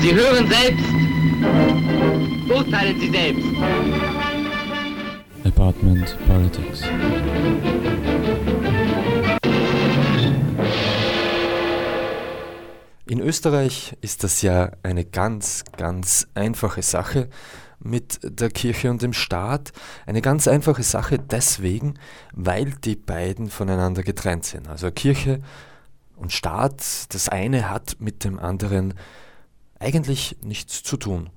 Sie 0.00 0.14
hören 0.14 0.48
selbst. 0.48 0.84
Urteilen 2.48 3.00
Sie 3.00 3.10
selbst. 3.10 3.46
Apartment 5.44 6.16
Politics. 6.26 6.82
In 13.08 13.20
Österreich 13.20 13.96
ist 14.00 14.24
das 14.24 14.42
ja 14.42 14.72
eine 14.82 15.04
ganz, 15.04 15.64
ganz 15.76 16.26
einfache 16.34 16.82
Sache 16.82 17.28
mit 17.78 18.18
der 18.22 18.50
Kirche 18.50 18.90
und 18.90 19.02
dem 19.02 19.12
Staat. 19.12 19.72
Eine 20.06 20.22
ganz 20.22 20.48
einfache 20.48 20.82
Sache 20.82 21.18
deswegen, 21.18 21.94
weil 22.32 22.72
die 22.84 22.96
beiden 22.96 23.48
voneinander 23.48 24.02
getrennt 24.02 24.44
sind. 24.44 24.68
Also 24.68 24.90
Kirche 24.90 25.40
und 26.16 26.32
Staat, 26.32 26.82
das 27.14 27.28
eine 27.28 27.70
hat 27.70 27.96
mit 28.00 28.24
dem 28.24 28.38
anderen 28.38 28.94
eigentlich 29.78 30.36
nichts 30.42 30.82
zu 30.82 30.96
tun. 30.96 31.30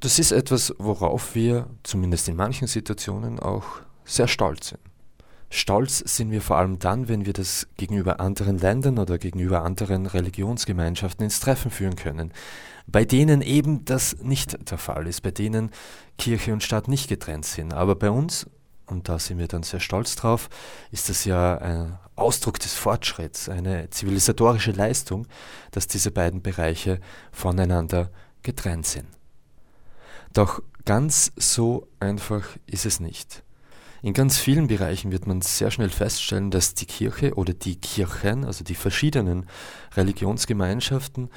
Das 0.00 0.18
ist 0.18 0.32
etwas, 0.32 0.74
worauf 0.78 1.34
wir, 1.34 1.68
zumindest 1.82 2.28
in 2.28 2.36
manchen 2.36 2.66
Situationen, 2.66 3.38
auch 3.38 3.64
sehr 4.04 4.28
stolz 4.28 4.70
sind. 4.70 4.80
Stolz 5.48 5.98
sind 5.98 6.30
wir 6.30 6.40
vor 6.40 6.56
allem 6.56 6.78
dann, 6.78 7.08
wenn 7.08 7.26
wir 7.26 7.34
das 7.34 7.68
gegenüber 7.76 8.20
anderen 8.20 8.58
Ländern 8.58 8.98
oder 8.98 9.18
gegenüber 9.18 9.62
anderen 9.62 10.06
Religionsgemeinschaften 10.06 11.24
ins 11.24 11.40
Treffen 11.40 11.70
führen 11.70 11.94
können, 11.94 12.32
bei 12.86 13.04
denen 13.04 13.42
eben 13.42 13.84
das 13.84 14.16
nicht 14.22 14.70
der 14.70 14.78
Fall 14.78 15.06
ist, 15.06 15.20
bei 15.20 15.30
denen 15.30 15.70
Kirche 16.16 16.54
und 16.54 16.62
Staat 16.62 16.88
nicht 16.88 17.08
getrennt 17.08 17.44
sind. 17.44 17.74
Aber 17.74 17.94
bei 17.96 18.10
uns, 18.10 18.46
und 18.86 19.08
da 19.08 19.18
sind 19.18 19.38
wir 19.38 19.48
dann 19.48 19.62
sehr 19.62 19.80
stolz 19.80 20.16
drauf, 20.16 20.48
ist 20.90 21.08
das 21.08 21.24
ja 21.24 21.58
ein 21.58 21.98
Ausdruck 22.16 22.58
des 22.58 22.74
Fortschritts, 22.74 23.48
eine 23.48 23.90
zivilisatorische 23.90 24.72
Leistung, 24.72 25.26
dass 25.70 25.86
diese 25.86 26.10
beiden 26.10 26.42
Bereiche 26.42 27.00
voneinander 27.32 28.10
getrennt 28.42 28.86
sind. 28.86 29.06
Doch 30.32 30.62
ganz 30.84 31.32
so 31.36 31.88
einfach 32.00 32.44
ist 32.66 32.86
es 32.86 33.00
nicht. 33.00 33.42
In 34.02 34.14
ganz 34.14 34.38
vielen 34.38 34.66
Bereichen 34.66 35.12
wird 35.12 35.28
man 35.28 35.42
sehr 35.42 35.70
schnell 35.70 35.90
feststellen, 35.90 36.50
dass 36.50 36.74
die 36.74 36.86
Kirche 36.86 37.34
oder 37.34 37.54
die 37.54 37.76
Kirchen, 37.76 38.44
also 38.44 38.64
die 38.64 38.74
verschiedenen 38.74 39.46
Religionsgemeinschaften, 39.94 41.30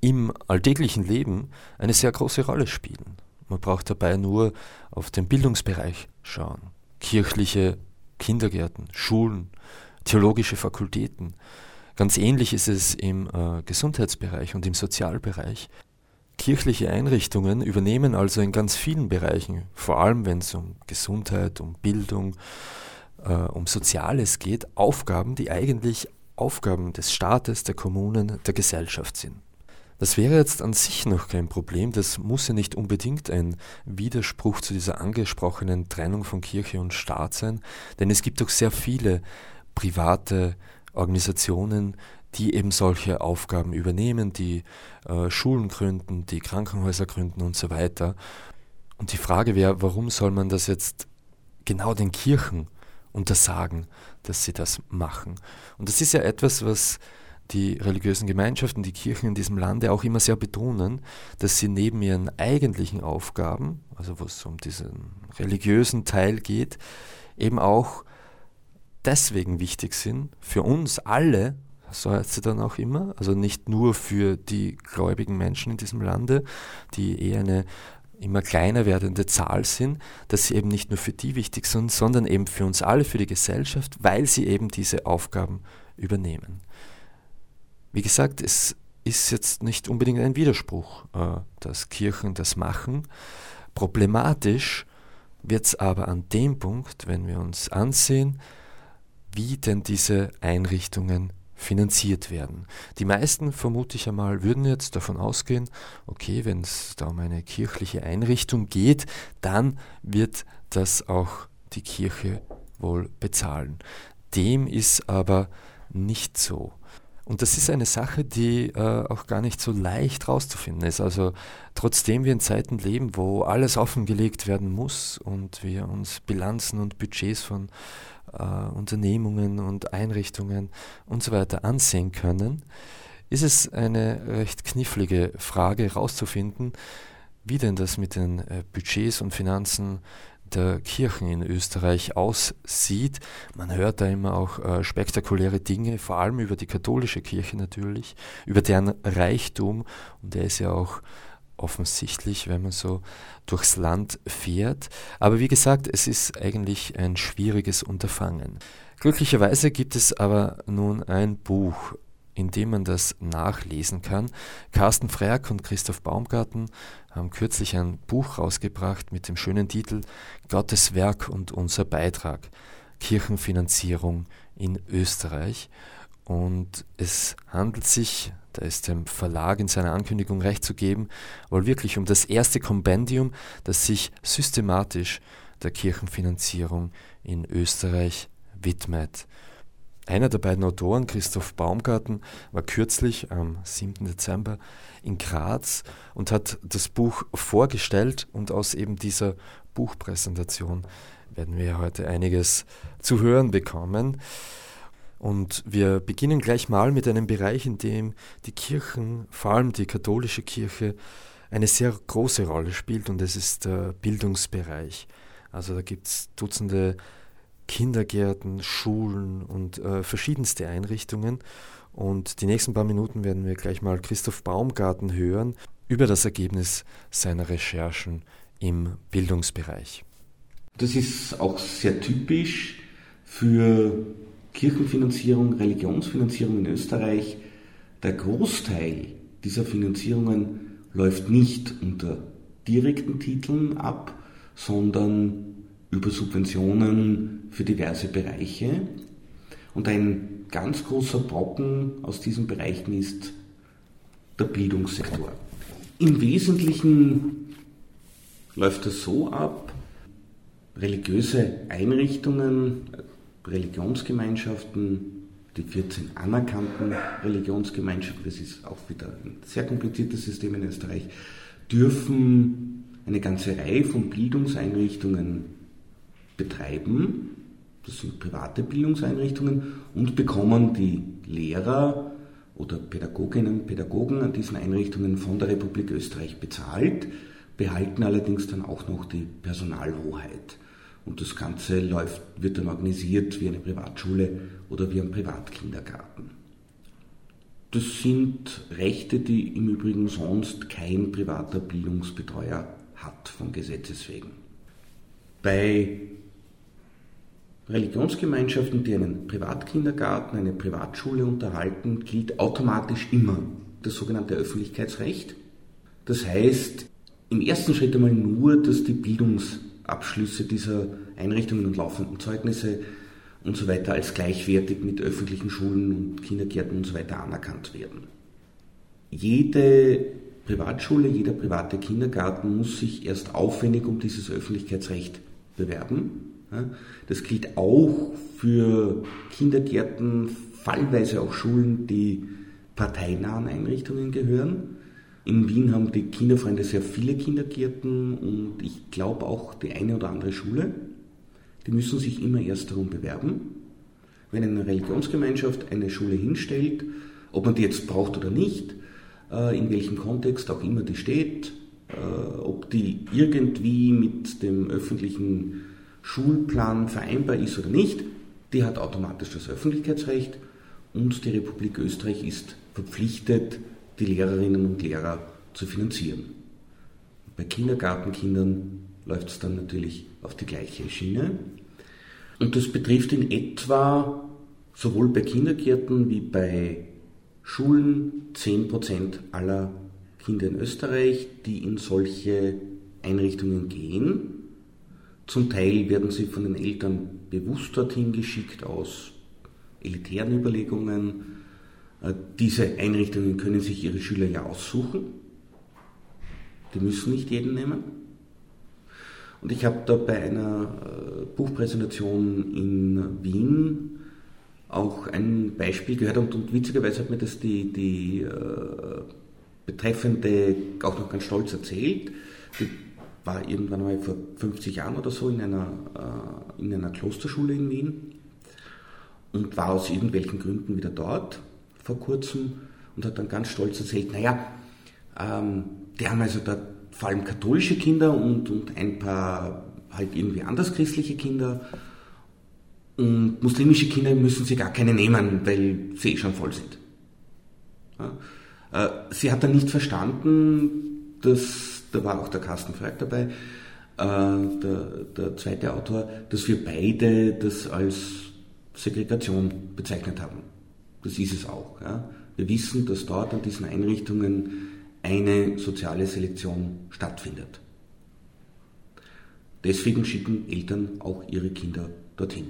im 0.00 0.32
alltäglichen 0.48 1.04
Leben 1.04 1.50
eine 1.78 1.92
sehr 1.92 2.12
große 2.12 2.46
Rolle 2.46 2.66
spielen. 2.66 3.16
Man 3.48 3.60
braucht 3.60 3.90
dabei 3.90 4.16
nur 4.16 4.52
auf 4.90 5.10
den 5.10 5.28
Bildungsbereich 5.28 6.08
schauen. 6.22 6.62
Kirchliche 7.00 7.78
Kindergärten, 8.18 8.88
Schulen, 8.92 9.50
theologische 10.04 10.56
Fakultäten. 10.56 11.34
Ganz 11.96 12.18
ähnlich 12.18 12.52
ist 12.52 12.68
es 12.68 12.94
im 12.94 13.28
äh, 13.28 13.62
Gesundheitsbereich 13.64 14.54
und 14.54 14.66
im 14.66 14.74
Sozialbereich. 14.74 15.68
Kirchliche 16.38 16.90
Einrichtungen 16.90 17.62
übernehmen 17.62 18.14
also 18.14 18.42
in 18.42 18.52
ganz 18.52 18.76
vielen 18.76 19.08
Bereichen, 19.08 19.62
vor 19.74 20.00
allem 20.00 20.26
wenn 20.26 20.38
es 20.38 20.54
um 20.54 20.76
Gesundheit, 20.86 21.60
um 21.60 21.74
Bildung, 21.80 22.36
äh, 23.24 23.32
um 23.32 23.66
Soziales 23.66 24.38
geht, 24.38 24.66
Aufgaben, 24.76 25.34
die 25.34 25.50
eigentlich 25.50 26.08
Aufgaben 26.36 26.92
des 26.92 27.12
Staates, 27.12 27.64
der 27.64 27.74
Kommunen, 27.74 28.38
der 28.46 28.52
Gesellschaft 28.52 29.16
sind. 29.16 29.36
Das 29.98 30.18
wäre 30.18 30.34
jetzt 30.34 30.60
an 30.60 30.74
sich 30.74 31.06
noch 31.06 31.28
kein 31.28 31.48
Problem, 31.48 31.92
das 31.92 32.18
muss 32.18 32.48
ja 32.48 32.54
nicht 32.54 32.74
unbedingt 32.74 33.30
ein 33.30 33.56
Widerspruch 33.86 34.60
zu 34.60 34.74
dieser 34.74 35.00
angesprochenen 35.00 35.88
Trennung 35.88 36.24
von 36.24 36.42
Kirche 36.42 36.80
und 36.80 36.92
Staat 36.92 37.32
sein, 37.32 37.60
denn 37.98 38.10
es 38.10 38.20
gibt 38.20 38.40
doch 38.42 38.50
sehr 38.50 38.70
viele 38.70 39.22
private 39.74 40.56
Organisationen, 40.92 41.96
die 42.34 42.54
eben 42.54 42.70
solche 42.70 43.20
Aufgaben 43.20 43.72
übernehmen, 43.72 44.32
die 44.32 44.64
äh, 45.06 45.30
Schulen 45.30 45.68
gründen, 45.68 46.26
die 46.26 46.40
Krankenhäuser 46.40 47.06
gründen 47.06 47.42
und 47.42 47.56
so 47.56 47.70
weiter. 47.70 48.14
Und 48.98 49.12
die 49.12 49.18
Frage 49.18 49.54
wäre, 49.54 49.80
warum 49.82 50.10
soll 50.10 50.30
man 50.30 50.48
das 50.48 50.66
jetzt 50.66 51.06
genau 51.64 51.94
den 51.94 52.12
Kirchen 52.12 52.68
untersagen, 53.12 53.86
dass 54.22 54.44
sie 54.44 54.52
das 54.52 54.80
machen? 54.88 55.36
Und 55.78 55.88
das 55.88 56.00
ist 56.00 56.12
ja 56.12 56.20
etwas, 56.20 56.64
was 56.64 56.98
die 57.50 57.74
religiösen 57.74 58.26
Gemeinschaften, 58.26 58.82
die 58.82 58.92
Kirchen 58.92 59.28
in 59.28 59.34
diesem 59.34 59.58
Lande 59.58 59.92
auch 59.92 60.04
immer 60.04 60.20
sehr 60.20 60.36
betonen, 60.36 61.00
dass 61.38 61.58
sie 61.58 61.68
neben 61.68 62.02
ihren 62.02 62.30
eigentlichen 62.38 63.00
Aufgaben, 63.00 63.84
also 63.94 64.18
wo 64.20 64.24
es 64.24 64.44
um 64.44 64.56
diesen 64.58 65.12
religiösen 65.38 66.04
Teil 66.04 66.40
geht, 66.40 66.78
eben 67.36 67.58
auch 67.58 68.04
deswegen 69.04 69.60
wichtig 69.60 69.94
sind, 69.94 70.30
für 70.40 70.62
uns 70.62 70.98
alle 70.98 71.56
so 71.90 72.10
heißt 72.10 72.34
sie 72.34 72.40
dann 72.40 72.60
auch 72.60 72.78
immer, 72.78 73.14
also 73.16 73.32
nicht 73.32 73.68
nur 73.68 73.94
für 73.94 74.36
die 74.36 74.76
gläubigen 74.76 75.36
Menschen 75.36 75.70
in 75.70 75.76
diesem 75.76 76.00
Lande, 76.00 76.42
die 76.94 77.20
eher 77.30 77.40
eine 77.40 77.64
immer 78.18 78.42
kleiner 78.42 78.86
werdende 78.86 79.26
Zahl 79.26 79.64
sind, 79.64 79.98
dass 80.28 80.46
sie 80.46 80.54
eben 80.54 80.68
nicht 80.68 80.90
nur 80.90 80.96
für 80.96 81.12
die 81.12 81.34
wichtig 81.34 81.66
sind, 81.66 81.92
sondern 81.92 82.26
eben 82.26 82.46
für 82.46 82.64
uns 82.64 82.82
alle, 82.82 83.04
für 83.04 83.18
die 83.18 83.26
Gesellschaft, 83.26 83.96
weil 84.00 84.26
sie 84.26 84.46
eben 84.46 84.68
diese 84.68 85.06
Aufgaben 85.06 85.60
übernehmen. 85.96 86.60
Wie 87.96 88.02
gesagt, 88.02 88.42
es 88.42 88.76
ist 89.04 89.30
jetzt 89.30 89.62
nicht 89.62 89.88
unbedingt 89.88 90.20
ein 90.20 90.36
Widerspruch, 90.36 91.06
äh, 91.14 91.40
dass 91.60 91.88
Kirchen 91.88 92.34
das 92.34 92.54
machen. 92.54 93.08
Problematisch 93.74 94.84
wird 95.42 95.64
es 95.64 95.76
aber 95.76 96.06
an 96.08 96.28
dem 96.28 96.58
Punkt, 96.58 97.06
wenn 97.06 97.26
wir 97.26 97.38
uns 97.40 97.70
ansehen, 97.70 98.38
wie 99.32 99.56
denn 99.56 99.82
diese 99.82 100.30
Einrichtungen 100.42 101.32
finanziert 101.54 102.30
werden. 102.30 102.66
Die 102.98 103.06
meisten, 103.06 103.50
vermute 103.50 103.96
ich 103.96 104.06
einmal, 104.10 104.42
würden 104.42 104.66
jetzt 104.66 104.94
davon 104.94 105.16
ausgehen, 105.16 105.70
okay, 106.06 106.44
wenn 106.44 106.60
es 106.60 106.96
da 106.96 107.06
um 107.06 107.18
eine 107.18 107.42
kirchliche 107.42 108.02
Einrichtung 108.02 108.68
geht, 108.68 109.06
dann 109.40 109.78
wird 110.02 110.44
das 110.68 111.08
auch 111.08 111.48
die 111.72 111.82
Kirche 111.82 112.42
wohl 112.78 113.08
bezahlen. 113.20 113.78
Dem 114.34 114.66
ist 114.66 115.08
aber 115.08 115.48
nicht 115.88 116.36
so. 116.36 116.74
Und 117.26 117.42
das 117.42 117.58
ist 117.58 117.70
eine 117.70 117.86
Sache, 117.86 118.24
die 118.24 118.68
äh, 118.68 119.04
auch 119.08 119.26
gar 119.26 119.40
nicht 119.40 119.60
so 119.60 119.72
leicht 119.72 120.28
rauszufinden 120.28 120.86
ist. 120.86 121.00
Also 121.00 121.32
trotzdem 121.74 122.22
wir 122.22 122.32
in 122.32 122.38
Zeiten 122.38 122.78
leben, 122.78 123.16
wo 123.16 123.42
alles 123.42 123.76
offengelegt 123.76 124.46
werden 124.46 124.70
muss 124.70 125.18
und 125.18 125.64
wir 125.64 125.88
uns 125.88 126.20
Bilanzen 126.20 126.80
und 126.80 126.98
Budgets 126.98 127.42
von 127.42 127.68
äh, 128.32 128.44
Unternehmungen 128.44 129.58
und 129.58 129.92
Einrichtungen 129.92 130.70
und 131.04 131.24
so 131.24 131.32
weiter 131.32 131.64
ansehen 131.64 132.12
können, 132.12 132.62
ist 133.28 133.42
es 133.42 133.72
eine 133.72 134.22
recht 134.28 134.64
knifflige 134.64 135.32
Frage 135.36 135.82
herauszufinden, 135.82 136.74
wie 137.42 137.58
denn 137.58 137.74
das 137.74 137.98
mit 137.98 138.14
den 138.14 138.38
äh, 138.38 138.62
Budgets 138.72 139.20
und 139.20 139.34
Finanzen 139.34 139.98
der 140.54 140.80
Kirchen 140.80 141.28
in 141.28 141.42
Österreich 141.42 142.16
aussieht. 142.16 143.20
Man 143.54 143.74
hört 143.74 144.00
da 144.00 144.06
immer 144.06 144.34
auch 144.34 144.58
äh, 144.58 144.84
spektakuläre 144.84 145.60
Dinge, 145.60 145.98
vor 145.98 146.16
allem 146.16 146.38
über 146.38 146.56
die 146.56 146.66
katholische 146.66 147.20
Kirche 147.20 147.56
natürlich, 147.56 148.16
über 148.46 148.62
deren 148.62 148.94
Reichtum, 149.04 149.84
und 150.22 150.34
der 150.34 150.44
ist 150.44 150.58
ja 150.58 150.72
auch 150.72 151.02
offensichtlich, 151.56 152.48
wenn 152.48 152.62
man 152.62 152.72
so 152.72 153.02
durchs 153.46 153.76
Land 153.76 154.18
fährt. 154.26 154.88
Aber 155.18 155.38
wie 155.38 155.48
gesagt, 155.48 155.88
es 155.90 156.06
ist 156.06 156.40
eigentlich 156.40 156.98
ein 156.98 157.16
schwieriges 157.16 157.82
Unterfangen. 157.82 158.58
Glücklicherweise 159.00 159.70
gibt 159.70 159.96
es 159.96 160.12
aber 160.12 160.58
nun 160.66 161.02
ein 161.02 161.36
Buch, 161.36 161.94
in 162.36 162.50
dem 162.50 162.70
man 162.70 162.84
das 162.84 163.16
nachlesen 163.18 164.02
kann. 164.02 164.30
Carsten 164.70 165.08
Freak 165.08 165.50
und 165.50 165.64
Christoph 165.64 166.02
Baumgarten 166.02 166.70
haben 167.10 167.30
kürzlich 167.30 167.76
ein 167.76 167.98
Buch 168.06 168.38
rausgebracht 168.38 169.10
mit 169.10 169.26
dem 169.26 169.36
schönen 169.36 169.68
Titel 169.68 170.02
Gottes 170.48 170.94
Werk 170.94 171.28
und 171.28 171.50
unser 171.50 171.84
Beitrag. 171.84 172.48
Kirchenfinanzierung 173.00 174.26
in 174.54 174.78
Österreich. 174.88 175.70
Und 176.24 176.84
es 176.98 177.36
handelt 177.48 177.86
sich, 177.86 178.32
da 178.52 178.62
ist 178.62 178.88
dem 178.88 179.06
Verlag 179.06 179.58
in 179.58 179.68
seiner 179.68 179.92
Ankündigung 179.92 180.42
recht 180.42 180.62
zu 180.62 180.74
geben, 180.74 181.08
wohl 181.50 181.66
wirklich 181.66 181.98
um 181.98 182.04
das 182.04 182.24
erste 182.24 182.60
Kompendium, 182.60 183.32
das 183.64 183.86
sich 183.86 184.12
systematisch 184.22 185.20
der 185.62 185.70
Kirchenfinanzierung 185.70 186.90
in 187.22 187.44
Österreich 187.46 188.28
widmet. 188.60 189.26
Einer 190.06 190.28
der 190.28 190.38
beiden 190.38 190.62
Autoren, 190.62 191.08
Christoph 191.08 191.54
Baumgarten, 191.54 192.20
war 192.52 192.62
kürzlich 192.62 193.32
am 193.32 193.58
7. 193.64 194.06
Dezember 194.06 194.58
in 195.02 195.18
Graz 195.18 195.82
und 196.14 196.30
hat 196.30 196.58
das 196.62 196.88
Buch 196.88 197.24
vorgestellt 197.34 198.28
und 198.32 198.52
aus 198.52 198.74
eben 198.74 198.94
dieser 198.94 199.34
Buchpräsentation 199.74 200.86
werden 201.34 201.58
wir 201.58 201.78
heute 201.78 202.06
einiges 202.06 202.66
zu 203.00 203.20
hören 203.20 203.50
bekommen. 203.50 204.20
Und 205.18 205.64
wir 205.66 205.98
beginnen 205.98 206.40
gleich 206.40 206.68
mal 206.68 206.92
mit 206.92 207.08
einem 207.08 207.26
Bereich, 207.26 207.66
in 207.66 207.78
dem 207.78 208.14
die 208.44 208.52
Kirchen, 208.52 209.26
vor 209.30 209.54
allem 209.54 209.72
die 209.72 209.86
katholische 209.86 210.42
Kirche, 210.42 210.94
eine 211.50 211.66
sehr 211.66 211.92
große 212.06 212.46
Rolle 212.46 212.72
spielt 212.72 213.10
und 213.10 213.20
das 213.20 213.34
ist 213.34 213.64
der 213.64 213.92
Bildungsbereich. 213.92 215.08
Also 215.50 215.74
da 215.74 215.82
gibt 215.82 216.06
es 216.06 216.28
Dutzende 216.36 216.96
Kindergärten, 217.68 218.62
Schulen 218.62 219.42
und 219.42 219.78
äh, 219.78 220.02
verschiedenste 220.02 220.68
Einrichtungen. 220.68 221.38
Und 221.92 222.40
die 222.40 222.46
nächsten 222.46 222.74
paar 222.74 222.84
Minuten 222.84 223.24
werden 223.24 223.44
wir 223.44 223.54
gleich 223.54 223.82
mal 223.82 223.98
Christoph 224.00 224.42
Baumgarten 224.42 225.12
hören 225.12 225.54
über 225.88 226.06
das 226.06 226.24
Ergebnis 226.24 226.84
seiner 227.10 227.48
Recherchen 227.48 228.22
im 228.58 228.94
Bildungsbereich. 229.10 230.04
Das 230.78 230.94
ist 230.94 231.40
auch 231.40 231.58
sehr 231.58 232.00
typisch 232.00 232.80
für 233.24 234.06
Kirchenfinanzierung, 234.52 235.54
Religionsfinanzierung 235.54 236.58
in 236.58 236.66
Österreich. 236.66 237.38
Der 238.02 238.12
Großteil 238.12 239.06
dieser 239.44 239.64
Finanzierungen 239.64 240.78
läuft 240.92 241.30
nicht 241.30 241.74
unter 241.82 242.18
direkten 242.66 243.20
Titeln 243.20 243.78
ab, 243.78 244.14
sondern 244.54 245.54
über 245.90 246.10
Subventionen 246.10 247.35
für 247.56 247.64
diverse 247.64 248.08
Bereiche. 248.08 248.82
Und 249.74 249.88
ein 249.88 250.44
ganz 250.50 250.84
großer 250.84 251.20
Brocken 251.20 251.92
aus 252.02 252.20
diesen 252.20 252.46
Bereichen 252.46 252.92
ist 252.92 253.32
der 254.38 254.44
Bildungssektor. 254.44 255.32
Im 255.98 256.20
Wesentlichen 256.20 257.54
läuft 258.56 258.84
es 258.84 259.02
so 259.02 259.32
ab, 259.32 259.72
religiöse 260.76 261.60
Einrichtungen, 261.70 262.82
Religionsgemeinschaften, 263.46 265.12
die 265.56 265.62
14 265.62 266.10
anerkannten 266.14 266.92
Religionsgemeinschaften, 267.24 268.24
das 268.24 268.38
ist 268.38 268.66
auch 268.66 268.76
wieder 268.90 269.06
ein 269.24 269.38
sehr 269.46 269.64
kompliziertes 269.64 270.26
System 270.26 270.54
in 270.56 270.64
Österreich, 270.64 271.04
dürfen 271.72 272.84
eine 273.06 273.20
ganze 273.20 273.56
Reihe 273.56 273.84
von 273.84 274.10
Bildungseinrichtungen 274.10 275.46
betreiben, 276.36 277.35
das 277.86 278.00
sind 278.00 278.18
private 278.18 278.62
Bildungseinrichtungen, 278.62 279.62
und 279.94 280.16
bekommen 280.16 280.74
die 280.74 281.02
Lehrer 281.26 282.12
oder 282.56 282.76
Pädagoginnen 282.78 283.60
und 283.60 283.66
Pädagogen 283.66 284.22
an 284.22 284.32
diesen 284.32 284.56
Einrichtungen 284.56 285.16
von 285.16 285.38
der 285.38 285.48
Republik 285.48 285.90
Österreich 285.90 286.40
bezahlt, 286.40 287.06
behalten 287.56 288.02
allerdings 288.02 288.46
dann 288.46 288.64
auch 288.64 288.88
noch 288.88 289.04
die 289.04 289.26
Personalhoheit. 289.42 290.58
Und 291.04 291.20
das 291.20 291.36
Ganze 291.36 291.80
läuft, 291.80 292.20
wird 292.38 292.58
dann 292.58 292.66
organisiert 292.66 293.40
wie 293.40 293.48
eine 293.48 293.60
Privatschule 293.60 294.40
oder 294.68 294.92
wie 294.92 295.00
ein 295.00 295.12
Privatkindergarten. 295.12 296.30
Das 297.70 298.02
sind 298.02 298.62
Rechte, 298.76 299.20
die 299.20 299.48
im 299.48 299.68
Übrigen 299.68 300.08
sonst 300.08 300.68
kein 300.68 301.12
privater 301.12 301.60
Bildungsbetreuer 301.60 302.66
hat 302.96 303.28
von 303.28 303.52
Gesetzes 303.52 304.08
wegen. 304.08 304.30
Bei 305.42 306.00
Religionsgemeinschaften, 307.68 308.84
die 308.84 308.94
einen 308.94 309.26
Privatkindergarten, 309.26 310.38
eine 310.38 310.52
Privatschule 310.52 311.24
unterhalten, 311.24 312.04
gilt 312.04 312.38
automatisch 312.38 313.08
immer 313.10 313.38
das 313.82 313.94
sogenannte 313.94 314.34
Öffentlichkeitsrecht. 314.34 315.34
Das 316.04 316.24
heißt, 316.26 316.86
im 317.30 317.40
ersten 317.40 317.74
Schritt 317.74 317.94
einmal 317.94 318.12
nur, 318.12 318.62
dass 318.62 318.84
die 318.84 318.92
Bildungsabschlüsse 318.92 320.44
dieser 320.44 320.86
Einrichtungen 321.16 321.66
und 321.66 321.76
laufenden 321.76 322.20
Zeugnisse 322.20 322.80
und 323.42 323.56
so 323.56 323.66
weiter 323.66 323.94
als 323.94 324.14
gleichwertig 324.14 324.82
mit 324.82 325.00
öffentlichen 325.00 325.50
Schulen 325.50 325.92
und 325.92 326.22
Kindergärten 326.22 326.76
und 326.76 326.86
so 326.86 326.94
weiter 326.94 327.22
anerkannt 327.22 327.74
werden. 327.74 328.04
Jede 329.10 330.04
Privatschule, 330.46 331.08
jeder 331.08 331.32
private 331.32 331.78
Kindergarten 331.78 332.56
muss 332.56 332.78
sich 332.78 333.06
erst 333.06 333.34
aufwendig 333.34 333.86
um 333.86 333.98
dieses 333.98 334.30
Öffentlichkeitsrecht 334.30 335.20
bewerben. 335.56 336.35
Das 337.08 337.22
gilt 337.22 337.56
auch 337.56 338.12
für 338.36 339.02
Kindergärten, 339.30 340.28
fallweise 340.52 341.20
auch 341.20 341.32
Schulen, 341.32 341.86
die 341.86 342.24
parteinahen 342.76 343.48
Einrichtungen 343.48 344.12
gehören. 344.12 344.76
In 345.24 345.48
Wien 345.48 345.72
haben 345.72 345.90
die 345.90 346.04
Kinderfreunde 346.04 346.62
sehr 346.62 346.82
viele 346.82 347.16
Kindergärten 347.16 348.14
und 348.18 348.62
ich 348.62 348.90
glaube 348.90 349.26
auch 349.26 349.54
die 349.54 349.72
eine 349.72 349.96
oder 349.96 350.10
andere 350.10 350.32
Schule. 350.32 350.72
Die 351.66 351.72
müssen 351.72 351.98
sich 351.98 352.22
immer 352.22 352.40
erst 352.40 352.70
darum 352.70 352.90
bewerben. 352.90 353.40
Wenn 354.30 354.44
eine 354.44 354.66
Religionsgemeinschaft 354.66 355.72
eine 355.72 355.90
Schule 355.90 356.14
hinstellt, 356.14 356.84
ob 357.32 357.44
man 357.44 357.56
die 357.56 357.62
jetzt 357.62 357.88
braucht 357.88 358.16
oder 358.16 358.30
nicht, 358.30 358.74
äh, 359.32 359.58
in 359.58 359.70
welchem 359.70 359.96
Kontext 359.96 360.50
auch 360.50 360.62
immer 360.62 360.82
die 360.82 360.94
steht, 360.94 361.52
äh, 361.88 362.38
ob 362.38 362.70
die 362.70 363.00
irgendwie 363.12 363.92
mit 363.92 364.42
dem 364.42 364.70
öffentlichen 364.70 365.62
Schulplan 366.06 366.88
vereinbar 366.88 367.34
ist 367.34 367.58
oder 367.58 367.68
nicht, 367.68 368.04
die 368.52 368.62
hat 368.62 368.78
automatisch 368.78 369.30
das 369.34 369.50
Öffentlichkeitsrecht 369.50 370.38
und 370.94 371.24
die 371.24 371.30
Republik 371.30 371.78
Österreich 371.78 372.24
ist 372.24 372.54
verpflichtet, 372.74 373.58
die 373.98 374.06
Lehrerinnen 374.06 374.64
und 374.66 374.80
Lehrer 374.80 375.18
zu 375.52 375.66
finanzieren. 375.66 376.26
Bei 377.36 377.42
Kindergartenkindern 377.42 378.82
läuft 379.04 379.28
es 379.28 379.40
dann 379.40 379.56
natürlich 379.56 380.06
auf 380.22 380.36
die 380.36 380.46
gleiche 380.46 380.88
Schiene. 380.88 381.32
Und 382.38 382.54
das 382.54 382.68
betrifft 382.68 383.12
in 383.12 383.28
etwa 383.32 384.28
sowohl 384.74 385.08
bei 385.08 385.22
Kindergärten 385.22 386.08
wie 386.08 386.20
bei 386.20 386.86
Schulen 387.42 388.28
10% 388.34 389.18
aller 389.32 389.72
Kinder 390.24 390.46
in 390.46 390.60
Österreich, 390.60 391.26
die 391.44 391.64
in 391.64 391.78
solche 391.78 392.54
Einrichtungen 393.02 393.68
gehen. 393.68 394.35
Zum 395.26 395.50
Teil 395.50 395.88
werden 395.88 396.10
sie 396.10 396.26
von 396.26 396.44
den 396.44 396.54
Eltern 396.54 397.20
bewusst 397.30 397.76
dorthin 397.76 398.12
geschickt 398.12 398.64
aus 398.64 399.12
elitären 399.80 400.38
Überlegungen. 400.38 401.42
Äh, 402.02 402.14
diese 402.38 402.78
Einrichtungen 402.78 403.36
können 403.36 403.60
sich 403.60 403.82
ihre 403.82 403.98
Schüler 403.98 404.26
ja 404.26 404.44
aussuchen. 404.44 405.04
Die 406.74 406.80
müssen 406.80 407.12
nicht 407.12 407.30
jeden 407.30 407.54
nehmen. 407.54 407.84
Und 409.40 409.52
ich 409.52 409.64
habe 409.64 409.82
da 409.86 409.96
bei 409.96 410.22
einer 410.22 411.22
äh, 411.22 411.24
Buchpräsentation 411.36 412.54
in 412.54 413.22
Wien 413.22 414.00
auch 414.68 415.06
ein 415.06 415.52
Beispiel 415.56 415.96
gehört 415.96 416.18
und, 416.18 416.34
und 416.34 416.52
witzigerweise 416.52 417.00
hat 417.00 417.10
mir 417.10 417.18
das 417.18 417.38
die, 417.38 417.72
die 417.72 418.22
äh, 418.22 419.02
Betreffende 419.64 420.56
auch 420.82 420.98
noch 420.98 421.08
ganz 421.08 421.24
stolz 421.24 421.52
erzählt. 421.52 422.12
Die 422.58 422.68
war 423.26 423.48
irgendwann 423.48 423.82
mal 423.82 423.98
vor 423.98 424.14
50 424.36 424.76
Jahren 424.76 424.96
oder 424.96 425.10
so 425.10 425.28
in 425.28 425.40
einer, 425.40 425.66
äh, 426.58 426.62
in 426.62 426.72
einer 426.72 426.90
Klosterschule 426.90 427.54
in 427.54 427.68
Wien 427.68 428.14
und 429.32 429.56
war 429.56 429.70
aus 429.70 429.90
irgendwelchen 429.90 430.38
Gründen 430.38 430.76
wieder 430.76 430.90
dort 430.90 431.40
vor 431.82 431.98
kurzem 431.98 432.52
und 432.94 433.04
hat 433.04 433.18
dann 433.18 433.28
ganz 433.28 433.48
stolz 433.48 433.80
erzählt, 433.80 434.12
naja, 434.12 434.46
ähm, 435.18 435.64
die 435.98 436.08
haben 436.08 436.22
also 436.22 436.38
da 436.38 436.56
vor 436.92 437.08
allem 437.08 437.24
katholische 437.24 437.76
Kinder 437.76 438.14
und, 438.16 438.48
und 438.48 438.76
ein 438.76 438.98
paar 438.98 439.64
halt 439.90 440.14
irgendwie 440.14 440.42
anderschristliche 440.42 441.16
Kinder 441.16 441.60
und 442.96 443.42
muslimische 443.42 443.88
Kinder 443.88 444.14
müssen 444.14 444.46
sie 444.46 444.56
gar 444.56 444.72
keine 444.72 444.94
nehmen, 444.94 445.40
weil 445.44 445.90
sie 445.96 446.14
eh 446.14 446.16
schon 446.16 446.32
voll 446.32 446.52
sind. 446.52 446.78
Ja? 447.98 448.12
Äh, 448.72 449.14
sie 449.14 449.32
hat 449.32 449.42
dann 449.42 449.52
nicht 449.52 449.68
verstanden, 449.68 451.16
dass 451.20 451.75
da 451.96 452.04
war 452.04 452.20
auch 452.20 452.28
der 452.28 452.40
Carsten 452.40 452.74
Frag 452.74 452.98
dabei, 452.98 453.22
äh, 453.22 453.28
der, 453.98 455.04
der 455.16 455.36
zweite 455.36 455.72
Autor, 455.72 456.08
dass 456.28 456.46
wir 456.46 456.64
beide 456.64 457.32
das 457.32 457.66
als 457.68 457.96
Segregation 458.74 459.74
bezeichnet 459.74 460.20
haben. 460.20 460.42
Das 461.02 461.18
ist 461.18 461.32
es 461.32 461.48
auch. 461.48 461.80
Ja. 461.80 462.08
Wir 462.36 462.48
wissen, 462.48 462.84
dass 462.84 463.06
dort 463.06 463.32
an 463.32 463.42
diesen 463.42 463.64
Einrichtungen 463.66 464.68
eine 465.02 465.58
soziale 465.58 466.06
Selektion 466.06 466.80
stattfindet. 466.90 467.60
Deswegen 469.64 470.04
schicken 470.04 470.48
Eltern 470.48 471.00
auch 471.00 471.24
ihre 471.28 471.50
Kinder 471.50 471.88
dorthin. 472.16 472.46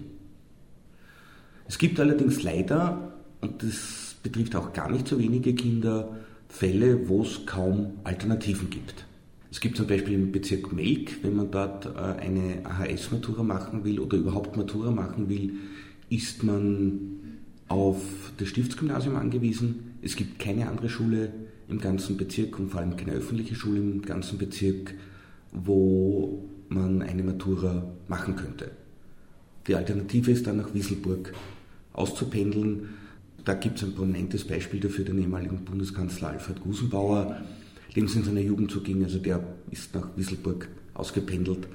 Es 1.68 1.78
gibt 1.78 2.00
allerdings 2.00 2.42
leider, 2.42 3.14
und 3.40 3.62
das 3.62 4.16
betrifft 4.22 4.56
auch 4.56 4.72
gar 4.72 4.90
nicht 4.90 5.06
so 5.08 5.18
wenige 5.18 5.54
Kinder, 5.54 6.16
Fälle, 6.48 7.08
wo 7.08 7.22
es 7.22 7.44
kaum 7.46 7.98
Alternativen 8.04 8.70
gibt. 8.70 9.05
Es 9.56 9.60
gibt 9.60 9.78
zum 9.78 9.86
Beispiel 9.86 10.12
im 10.12 10.32
Bezirk 10.32 10.70
Melk, 10.74 11.24
wenn 11.24 11.34
man 11.34 11.50
dort 11.50 11.86
äh, 11.86 11.88
eine 11.88 12.60
AHS-Matura 12.64 13.42
machen 13.42 13.84
will 13.84 14.00
oder 14.00 14.18
überhaupt 14.18 14.54
Matura 14.54 14.90
machen 14.90 15.30
will, 15.30 15.54
ist 16.10 16.42
man 16.42 17.00
auf 17.66 17.96
das 18.36 18.48
Stiftsgymnasium 18.48 19.16
angewiesen. 19.16 19.94
Es 20.02 20.14
gibt 20.14 20.38
keine 20.38 20.68
andere 20.68 20.90
Schule 20.90 21.32
im 21.70 21.80
ganzen 21.80 22.18
Bezirk 22.18 22.58
und 22.58 22.68
vor 22.68 22.80
allem 22.80 22.98
keine 22.98 23.12
öffentliche 23.12 23.54
Schule 23.54 23.78
im 23.78 24.02
ganzen 24.02 24.36
Bezirk, 24.36 24.92
wo 25.52 26.46
man 26.68 27.00
eine 27.00 27.22
Matura 27.22 27.90
machen 28.08 28.36
könnte. 28.36 28.72
Die 29.68 29.74
Alternative 29.74 30.32
ist 30.32 30.46
dann 30.46 30.58
nach 30.58 30.74
Wieselburg 30.74 31.32
auszupendeln. 31.94 32.90
Da 33.46 33.54
gibt 33.54 33.78
es 33.78 33.84
ein 33.84 33.94
prominentes 33.94 34.46
Beispiel 34.46 34.80
dafür, 34.80 35.06
den 35.06 35.18
ehemaligen 35.18 35.64
Bundeskanzler 35.64 36.28
Alfred 36.32 36.60
Gusenbauer, 36.60 37.40
dem 37.96 38.04
es 38.04 38.14
in 38.14 38.24
seiner 38.24 38.40
Jugend 38.40 38.70
so 38.70 38.80
ging. 38.80 39.02
Also 39.02 39.18
der 39.18 39.42
ist 39.70 39.94
nach 39.94 40.08
Wisselburg 40.16 40.68
ausgependelt. 40.94 41.66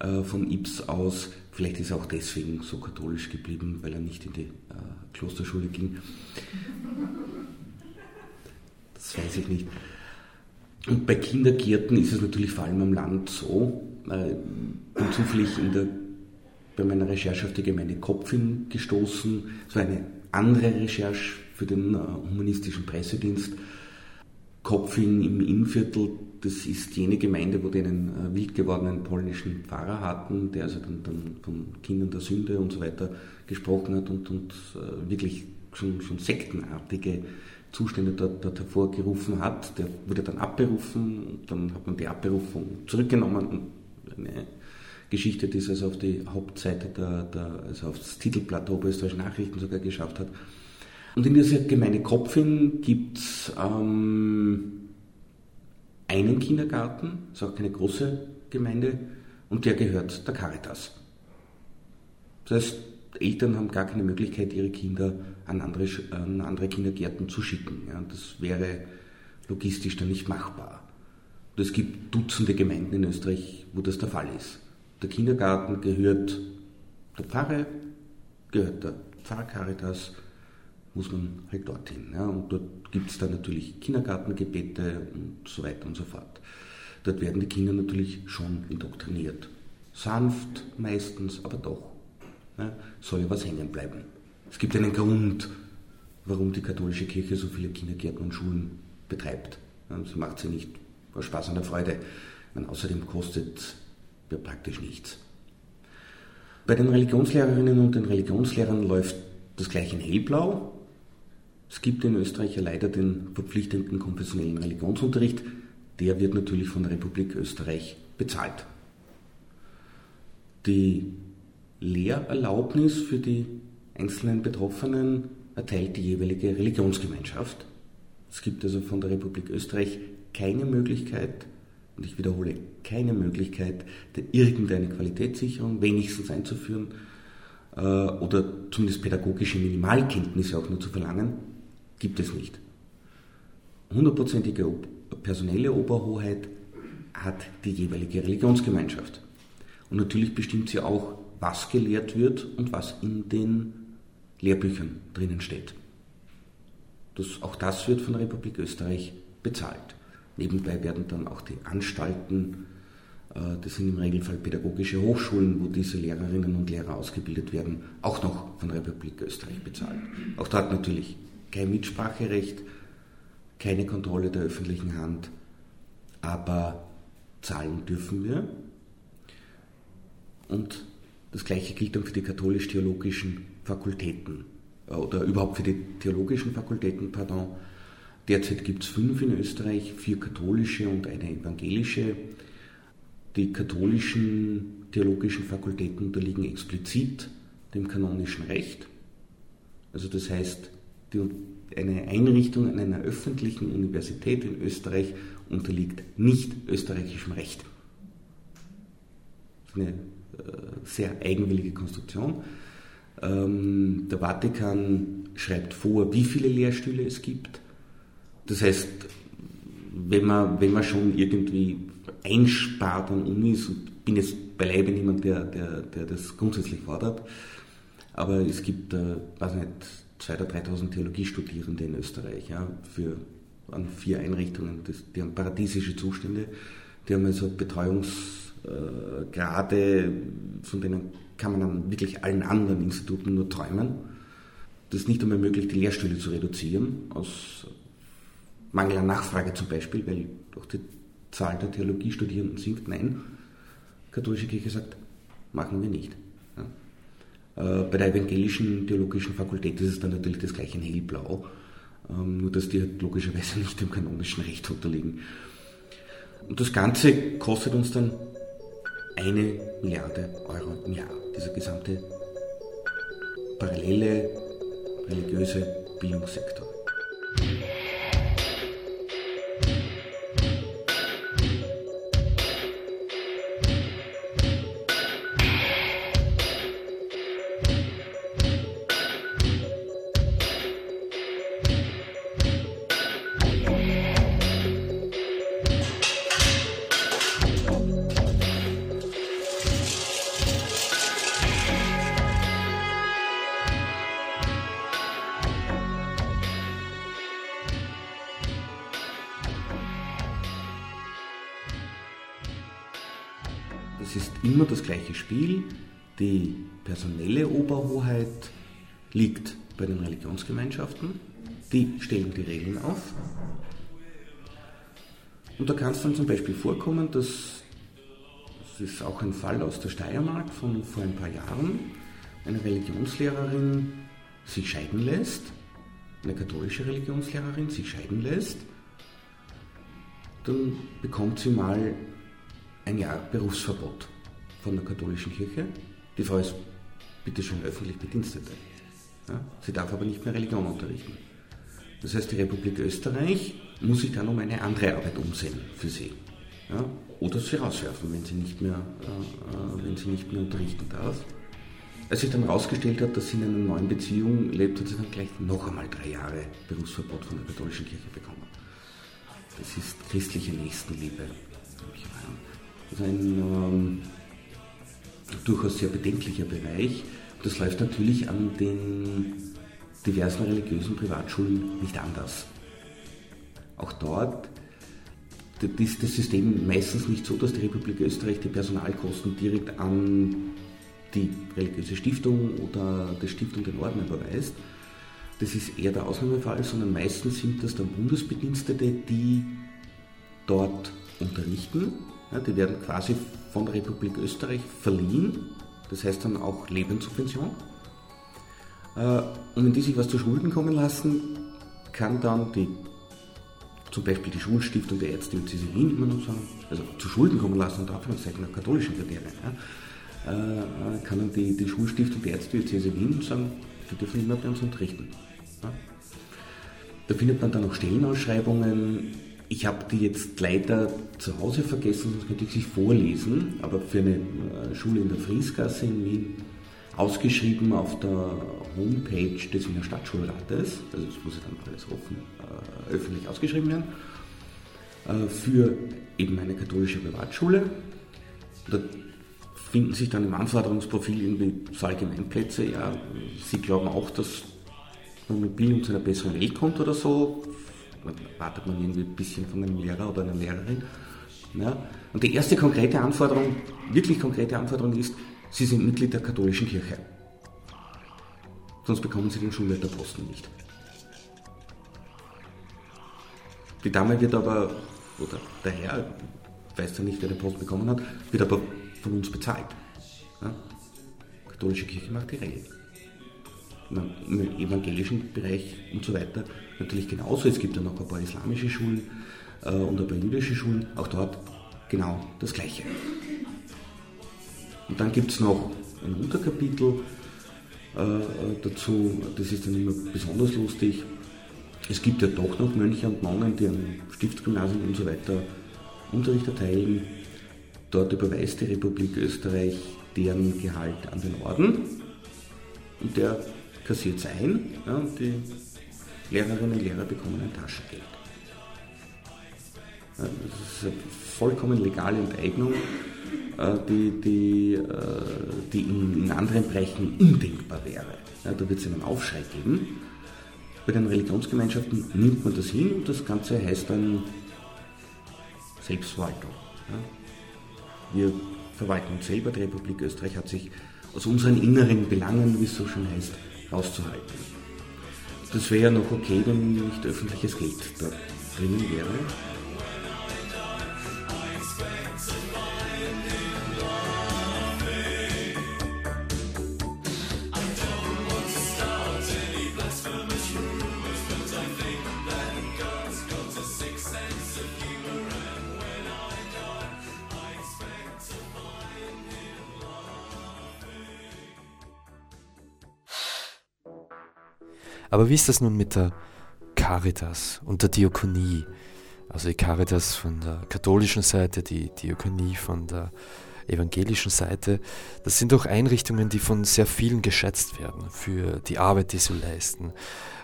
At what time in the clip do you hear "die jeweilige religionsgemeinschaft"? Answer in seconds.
125.96-127.66, 147.64-149.20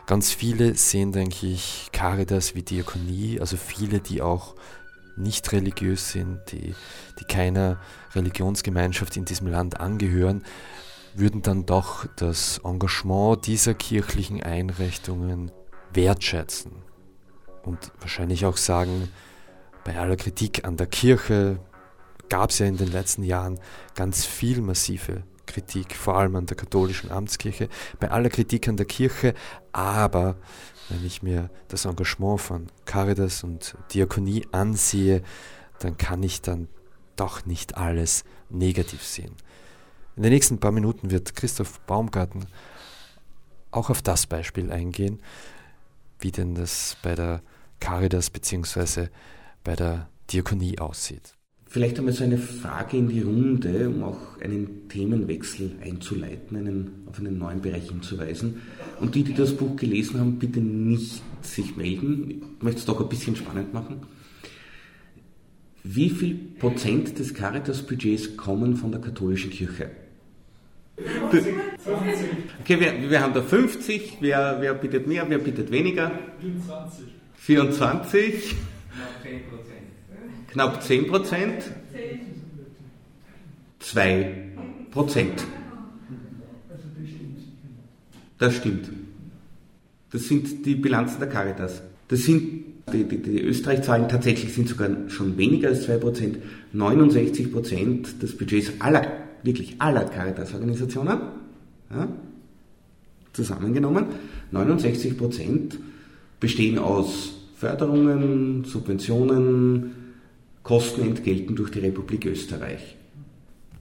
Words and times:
Ganz 0.06 0.30
viele 0.30 0.76
sehen, 0.76 1.10
denke 1.10 1.48
ich, 1.48 1.88
Caritas 1.90 2.54
wie 2.54 2.62
Diakonie, 2.62 3.40
also 3.40 3.56
viele, 3.56 3.98
die 3.98 4.22
auch 4.22 4.54
nicht 5.16 5.50
religiös 5.50 6.12
sind, 6.12 6.38
die, 6.52 6.76
die 7.18 7.24
keiner 7.24 7.80
Religionsgemeinschaft 8.14 9.16
in 9.16 9.24
diesem 9.24 9.48
Land 9.48 9.80
angehören, 9.80 10.44
würden 11.14 11.42
dann 11.42 11.66
doch 11.66 12.06
das 12.16 12.58
Engagement 12.64 13.46
dieser 13.46 13.74
kirchlichen 13.74 14.42
Einrichtungen 14.42 15.50
wertschätzen 15.92 16.72
und 17.62 17.92
wahrscheinlich 18.00 18.46
auch 18.46 18.56
sagen, 18.56 19.08
bei 19.84 19.98
aller 19.98 20.16
Kritik 20.16 20.64
an 20.64 20.76
der 20.76 20.86
Kirche 20.86 21.58
gab 22.28 22.50
es 22.50 22.58
ja 22.58 22.66
in 22.66 22.76
den 22.76 22.92
letzten 22.92 23.24
Jahren 23.24 23.58
ganz 23.94 24.24
viel 24.24 24.60
massive 24.60 25.24
Kritik, 25.46 25.96
vor 25.96 26.16
allem 26.16 26.36
an 26.36 26.46
der 26.46 26.56
katholischen 26.56 27.10
Amtskirche, 27.10 27.68
bei 27.98 28.10
aller 28.10 28.28
Kritik 28.28 28.68
an 28.68 28.76
der 28.76 28.86
Kirche, 28.86 29.34
aber 29.72 30.36
wenn 30.88 31.04
ich 31.04 31.22
mir 31.22 31.50
das 31.68 31.84
Engagement 31.84 32.40
von 32.40 32.66
Caritas 32.84 33.42
und 33.42 33.76
Diakonie 33.92 34.46
ansehe, 34.52 35.22
dann 35.80 35.96
kann 35.96 36.22
ich 36.22 36.40
dann 36.40 36.68
doch 37.16 37.46
nicht 37.46 37.76
alles 37.76 38.24
negativ 38.48 39.02
sehen. 39.02 39.34
In 40.16 40.22
den 40.22 40.32
nächsten 40.32 40.58
paar 40.58 40.72
Minuten 40.72 41.10
wird 41.10 41.36
Christoph 41.36 41.80
Baumgarten 41.80 42.46
auch 43.70 43.90
auf 43.90 44.02
das 44.02 44.26
Beispiel 44.26 44.70
eingehen, 44.72 45.20
wie 46.18 46.32
denn 46.32 46.54
das 46.54 46.96
bei 47.02 47.14
der 47.14 47.42
Caritas 47.78 48.30
bzw. 48.30 49.08
bei 49.64 49.76
der 49.76 50.08
Diakonie 50.30 50.78
aussieht. 50.78 51.34
Vielleicht 51.66 52.00
einmal 52.00 52.12
so 52.12 52.24
eine 52.24 52.36
Frage 52.36 52.96
in 52.96 53.08
die 53.08 53.20
Runde, 53.20 53.88
um 53.88 54.02
auch 54.02 54.40
einen 54.40 54.88
Themenwechsel 54.88 55.76
einzuleiten, 55.80 56.56
einen, 56.56 57.04
auf 57.06 57.20
einen 57.20 57.38
neuen 57.38 57.60
Bereich 57.60 57.88
hinzuweisen. 57.88 58.60
Und 58.98 59.14
die, 59.14 59.22
die 59.22 59.34
das 59.34 59.56
Buch 59.56 59.76
gelesen 59.76 60.18
haben, 60.18 60.40
bitte 60.40 60.60
nicht 60.60 61.22
sich 61.42 61.76
melden. 61.76 62.28
Ich 62.28 62.62
möchte 62.62 62.80
es 62.80 62.86
doch 62.86 63.00
ein 63.00 63.08
bisschen 63.08 63.36
spannend 63.36 63.72
machen. 63.72 64.00
Wie 65.82 66.10
viel 66.10 66.34
Prozent 66.58 67.18
des 67.18 67.32
Caritas-Budgets 67.34 68.36
kommen 68.36 68.76
von 68.76 68.92
der 68.92 69.00
katholischen 69.00 69.50
Kirche? 69.50 69.90
50. 71.30 71.54
Okay, 72.60 72.80
wir, 72.80 73.10
wir 73.10 73.20
haben 73.20 73.32
da 73.32 73.42
50. 73.42 74.18
Wer, 74.20 74.58
wer 74.60 74.74
bietet 74.74 75.06
mehr, 75.06 75.24
wer 75.28 75.38
bietet 75.38 75.70
weniger? 75.70 76.12
24. 76.40 77.04
24. 77.36 78.56
Knapp 80.52 80.82
10 80.82 81.06
Prozent. 81.06 81.64
2 83.78 84.34
Prozent. 84.90 85.46
Das 88.38 88.56
stimmt. 88.56 88.90
Das 90.10 90.26
sind 90.26 90.66
die 90.66 90.74
Bilanzen 90.74 91.20
der 91.20 91.28
Caritas. 91.28 91.82
Das 92.10 92.24
sind 92.24 92.64
die, 92.92 93.04
die, 93.04 93.18
die 93.18 93.40
Österreich-Zahlen 93.40 94.08
tatsächlich 94.08 94.52
sind 94.52 94.68
sogar 94.68 94.90
schon 95.08 95.36
weniger 95.38 95.68
als 95.68 95.88
2%. 95.88 96.36
69% 96.74 98.18
des 98.20 98.36
Budgets 98.36 98.72
aller, 98.80 99.06
wirklich 99.44 99.76
aller 99.80 100.04
Caritas-Organisationen, 100.04 101.18
ja, 101.90 102.08
zusammengenommen, 103.32 104.06
69% 104.52 105.74
bestehen 106.40 106.78
aus 106.78 107.32
Förderungen, 107.56 108.64
Subventionen, 108.64 109.92
Kostenentgelten 110.62 111.54
durch 111.56 111.70
die 111.70 111.80
Republik 111.80 112.26
Österreich. 112.26 112.96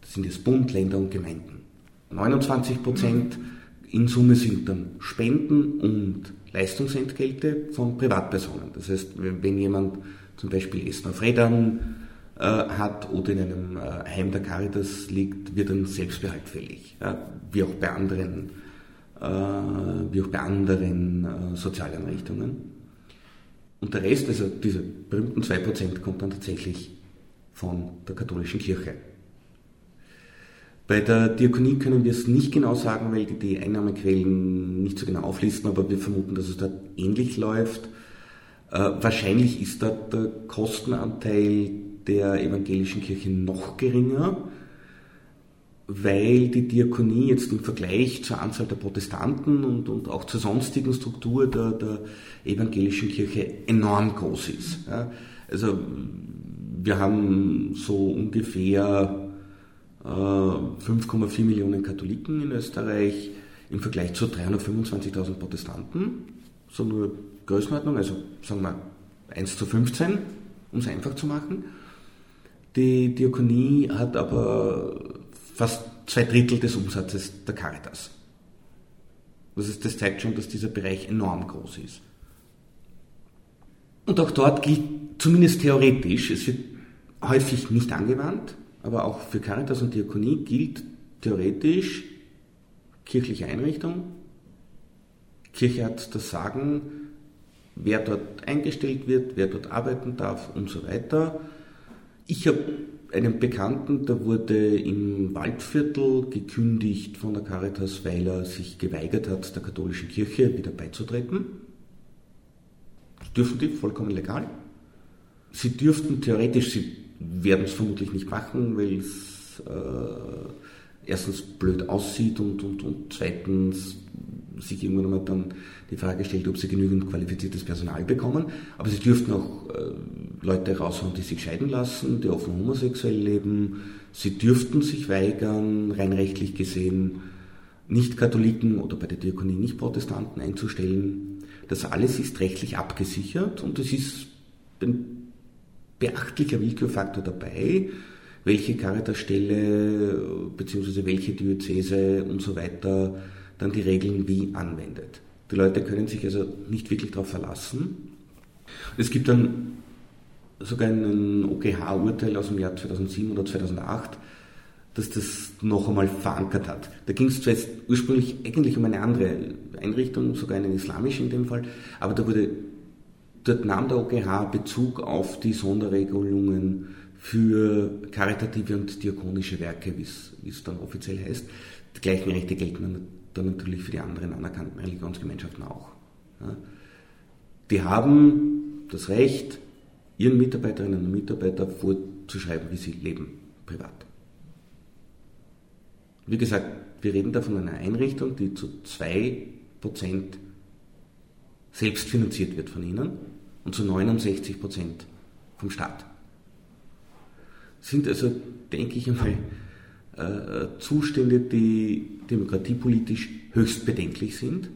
Das 0.01 0.13
sind 0.13 0.25
jetzt 0.25 0.43
Bund, 0.43 0.71
Länder 0.71 0.97
und 0.97 1.11
Gemeinden. 1.11 1.61
29 2.11 2.81
Prozent 2.81 3.37
in 3.91 4.07
Summe 4.07 4.35
sind 4.35 4.69
dann 4.69 4.91
Spenden 4.99 5.79
und 5.79 6.33
Leistungsentgelte 6.53 7.69
von 7.71 7.97
Privatpersonen. 7.97 8.71
Das 8.73 8.89
heißt, 8.89 9.11
wenn 9.15 9.57
jemand 9.57 9.97
zum 10.37 10.49
Beispiel 10.49 10.87
Essen 10.87 11.09
auf 11.09 11.21
Rädern 11.21 12.07
äh, 12.39 12.43
hat 12.43 13.11
oder 13.11 13.33
in 13.33 13.39
einem 13.39 13.77
äh, 13.77 14.09
Heim 14.15 14.31
der 14.31 14.41
Caritas 14.41 15.09
liegt, 15.09 15.55
wird 15.55 15.69
dann 15.69 15.85
Selbstbehalt 15.85 16.47
fällig. 16.47 16.95
Wie 17.51 17.63
auch 17.63 17.73
bei 17.73 17.89
anderen, 17.89 18.51
äh, 19.19 19.25
wie 19.25 20.21
auch 20.21 20.27
bei 20.27 20.39
anderen 20.39 21.55
Sozialeinrichtungen. 21.55 22.79
Und 23.81 23.93
der 23.93 24.03
Rest, 24.03 24.27
also 24.27 24.47
diese 24.47 24.79
berühmten 24.79 25.41
2%, 25.41 25.99
kommt 25.99 26.21
dann 26.21 26.31
tatsächlich 26.31 26.91
von 27.53 27.89
der 28.07 28.15
katholischen 28.15 28.59
Kirche. 28.59 28.93
Bei 30.89 31.01
der 31.01 31.29
Diakonie 31.29 31.75
können 31.75 32.03
wir 32.03 32.09
es 32.09 32.27
nicht 32.27 32.51
genau 32.51 32.73
sagen, 32.73 33.13
weil 33.15 33.25
die, 33.25 33.59
Einnahmequellen 33.59 34.81
nicht 34.81 34.97
so 34.97 35.05
genau 35.05 35.21
auflisten, 35.21 35.69
aber 35.69 35.87
wir 35.87 35.99
vermuten, 35.99 36.33
dass 36.33 36.49
es 36.49 36.57
dort 36.57 36.73
ähnlich 36.97 37.37
läuft. 37.37 37.87
Äh, 38.71 38.89
wahrscheinlich 38.99 39.61
ist 39.61 39.83
dort 39.83 40.11
der 40.11 40.31
Kostenanteil 40.47 41.69
der 42.07 42.43
evangelischen 42.43 43.03
Kirche 43.03 43.29
noch 43.29 43.77
geringer, 43.77 44.49
weil 45.85 46.47
die 46.47 46.67
Diakonie 46.67 47.27
jetzt 47.27 47.51
im 47.51 47.59
Vergleich 47.59 48.23
zur 48.23 48.41
Anzahl 48.41 48.65
der 48.65 48.75
Protestanten 48.75 49.63
und, 49.63 49.89
und 49.89 50.09
auch 50.09 50.23
zur 50.23 50.39
sonstigen 50.39 50.91
Struktur 50.91 51.45
der, 51.45 51.69
der 51.69 51.99
evangelischen 52.45 53.09
Kirche 53.09 53.67
enorm 53.67 54.15
groß 54.15 54.49
ist. 54.49 54.87
Ja. 54.87 55.11
Also 55.51 55.77
wir 56.81 56.97
haben 56.97 57.75
so 57.75 58.07
ungefähr 58.07 59.27
äh, 59.27 59.28
5,4 60.03 61.43
Millionen 61.43 61.83
Katholiken 61.83 62.41
in 62.41 62.51
Österreich 62.51 63.31
im 63.69 63.81
Vergleich 63.81 64.13
zu 64.13 64.25
325.000 64.25 65.33
Protestanten. 65.33 66.23
So 66.71 66.83
nur 66.83 67.11
Größenordnung, 67.45 67.97
also 67.97 68.15
sagen 68.41 68.61
wir 68.61 68.75
1 69.35 69.57
zu 69.57 69.65
15, 69.65 70.19
um 70.71 70.79
es 70.79 70.87
einfach 70.87 71.15
zu 71.15 71.27
machen. 71.27 71.65
Die 72.75 73.13
Diakonie 73.13 73.89
hat 73.89 74.15
aber 74.15 75.19
fast 75.55 75.83
zwei 76.05 76.23
Drittel 76.23 76.59
des 76.59 76.75
Umsatzes 76.75 77.43
der 77.45 77.55
Caritas. 77.55 78.11
Das, 79.55 79.67
ist, 79.67 79.83
das 79.83 79.97
zeigt 79.97 80.21
schon, 80.21 80.35
dass 80.35 80.47
dieser 80.47 80.69
Bereich 80.69 81.09
enorm 81.09 81.47
groß 81.47 81.79
ist. 81.79 82.01
Und 84.05 84.19
auch 84.19 84.31
dort 84.31 84.63
gilt, 84.63 84.81
zumindest 85.17 85.61
theoretisch, 85.61 86.31
es 86.31 86.47
wird 86.47 86.59
häufig 87.21 87.69
nicht 87.69 87.91
angewandt, 87.91 88.55
aber 88.83 89.05
auch 89.05 89.19
für 89.19 89.39
Caritas 89.39 89.81
und 89.81 89.93
Diakonie 89.93 90.43
gilt 90.45 90.83
theoretisch 91.21 92.05
kirchliche 93.05 93.45
Einrichtung. 93.45 94.03
Kirche 95.53 95.83
hat 95.85 96.13
das 96.13 96.29
Sagen, 96.29 96.81
wer 97.75 97.99
dort 97.99 98.47
eingestellt 98.47 99.07
wird, 99.07 99.35
wer 99.35 99.47
dort 99.47 99.71
arbeiten 99.71 100.15
darf 100.15 100.55
und 100.55 100.69
so 100.69 100.83
weiter. 100.83 101.39
Ich 102.27 102.47
habe 102.47 102.59
einen 103.11 103.39
Bekannten, 103.39 104.05
der 104.05 104.23
wurde 104.23 104.77
im 104.77 105.33
Waldviertel 105.33 106.29
gekündigt 106.29 107.17
von 107.17 107.33
der 107.33 107.43
Caritas, 107.43 108.05
weil 108.05 108.27
er 108.27 108.45
sich 108.45 108.77
geweigert 108.77 109.27
hat, 109.27 109.55
der 109.55 109.63
katholischen 109.63 110.09
Kirche 110.09 110.55
wieder 110.55 110.71
beizutreten. 110.71 111.45
Das 113.19 113.33
dürfen 113.33 113.57
die, 113.57 113.69
vollkommen 113.69 114.11
legal. 114.11 114.47
Sie 115.51 115.71
dürften 115.71 116.21
theoretisch, 116.21 116.71
sie 116.71 116.95
werden 117.19 117.65
es 117.65 117.73
vermutlich 117.73 118.13
nicht 118.13 118.29
machen, 118.29 118.77
weil 118.77 118.99
es 118.99 119.61
äh, 119.65 120.49
erstens 121.05 121.41
blöd 121.41 121.89
aussieht 121.89 122.39
und, 122.39 122.63
und, 122.63 122.83
und 122.83 123.13
zweitens 123.13 123.97
sich 124.59 124.83
irgendwann 124.83 125.05
einmal 125.05 125.25
dann 125.25 125.53
die 125.89 125.97
Frage 125.97 126.25
stellt, 126.25 126.47
ob 126.47 126.57
sie 126.57 126.67
genügend 126.67 127.09
qualifiziertes 127.09 127.63
Personal 127.63 128.03
bekommen. 128.03 128.45
Aber 128.77 128.89
sie 128.89 128.99
dürften 128.99 129.33
auch 129.33 129.69
äh, 129.69 129.91
Leute 130.41 130.77
raushauen, 130.77 131.13
die 131.13 131.21
sich 131.21 131.43
scheiden 131.43 131.69
lassen, 131.69 132.21
die 132.21 132.29
offen 132.29 132.53
homosexuell 132.53 133.15
leben. 133.15 133.81
Sie 134.11 134.37
dürften 134.37 134.81
sich 134.81 135.09
weigern, 135.09 135.91
rein 135.91 136.13
rechtlich 136.13 136.55
gesehen, 136.55 137.21
Nicht-Katholiken 137.87 138.79
oder 138.79 138.95
bei 138.95 139.07
der 139.07 139.17
Diakonie 139.17 139.55
Nicht-Protestanten 139.55 140.41
einzustellen. 140.41 141.43
Das 141.67 141.85
alles 141.85 142.19
ist 142.19 142.39
rechtlich 142.39 142.77
abgesichert 142.77 143.63
und 143.63 143.79
es 143.79 143.93
ist 143.93 144.27
ein 144.81 145.18
beachtlicher 145.99 146.59
Willkürfaktor 146.61 147.23
dabei, 147.23 147.89
welche 148.45 148.75
Caritas-Stelle 148.75 150.49
bzw. 150.55 151.05
welche 151.05 151.33
Diözese 151.33 152.23
und 152.23 152.41
so 152.41 152.55
weiter 152.55 153.15
dann 153.57 153.71
die 153.71 153.81
Regeln 153.81 154.27
wie 154.27 154.49
anwendet. 154.53 155.21
Die 155.51 155.55
Leute 155.55 155.83
können 155.83 156.07
sich 156.07 156.23
also 156.23 156.45
nicht 156.69 156.89
wirklich 156.89 157.11
darauf 157.11 157.29
verlassen. 157.29 158.09
Es 158.97 159.09
gibt 159.09 159.27
dann 159.27 159.73
sogar 160.59 160.89
ein 160.89 161.45
OGH-Urteil 161.45 162.35
aus 162.37 162.47
dem 162.47 162.59
Jahr 162.59 162.75
2007 162.75 163.31
oder 163.31 163.45
2008, 163.45 164.17
das 164.93 165.09
das 165.09 165.51
noch 165.61 165.87
einmal 165.87 166.07
verankert 166.07 166.67
hat. 166.67 166.89
Da 167.05 167.13
ging 167.13 167.27
es 167.27 167.41
zuerst 167.41 167.69
ursprünglich 167.87 168.35
eigentlich 168.45 168.77
um 168.77 168.85
eine 168.85 169.01
andere 169.01 169.35
Einrichtung, 169.81 170.35
sogar 170.35 170.57
eine 170.57 170.67
islamische 170.67 171.23
in 171.23 171.29
dem 171.29 171.45
Fall, 171.45 171.63
aber 171.99 172.13
da 172.13 172.27
wurde, 172.27 172.49
dort 173.49 173.65
nahm 173.65 173.87
der 173.87 173.97
OGH 173.97 174.51
Bezug 174.51 174.99
auf 174.99 175.39
die 175.39 175.53
Sonderregelungen 175.53 176.95
für 177.17 178.01
karitative 178.11 178.75
und 178.77 179.03
diakonische 179.03 179.59
Werke, 179.59 179.93
wie 179.97 180.03
es 180.49 180.63
dann 180.63 180.79
offiziell 180.79 181.19
heißt. 181.23 181.45
Die 181.95 182.01
gleichen 182.01 182.31
Rechte 182.31 182.55
gelten 182.55 183.07
dann 183.33 183.45
natürlich 183.45 183.83
für 183.83 183.91
die 183.91 183.99
anderen 183.99 184.33
anerkannten 184.33 184.79
Religionsgemeinschaften 184.79 185.63
auch. 185.63 185.89
Die 187.69 187.81
haben 187.81 188.85
das 188.89 189.09
Recht, 189.09 189.59
ihren 190.17 190.37
Mitarbeiterinnen 190.37 191.05
und 191.05 191.11
Mitarbeitern 191.11 191.71
vorzuschreiben, 191.71 192.71
wie 192.71 192.77
sie 192.77 192.91
leben, 192.91 193.39
privat. 193.65 194.05
Wie 196.25 196.37
gesagt, 196.37 196.67
wir 197.01 197.13
reden 197.13 197.33
da 197.33 197.41
von 197.41 197.57
einer 197.57 197.73
Einrichtung, 197.73 198.35
die 198.35 198.53
zu 198.53 198.69
2% 198.85 200.23
selbst 201.71 202.09
finanziert 202.09 202.55
wird 202.57 202.69
von 202.69 202.83
ihnen 202.83 203.38
und 203.69 203.75
zu 203.75 203.83
69% 203.83 204.55
vom 205.57 205.69
Staat. 205.69 206.03
sind 207.81 208.07
also, 208.07 208.31
denke 208.71 208.97
ich 208.97 209.07
einmal, 209.07 209.37
äh, 210.17 210.79
Zustände, 210.79 211.39
die 211.39 212.19
demokratiepolitisch 212.31 213.29
höchst 213.51 213.85
bedenklich 213.85 214.37
sind. 214.37 214.69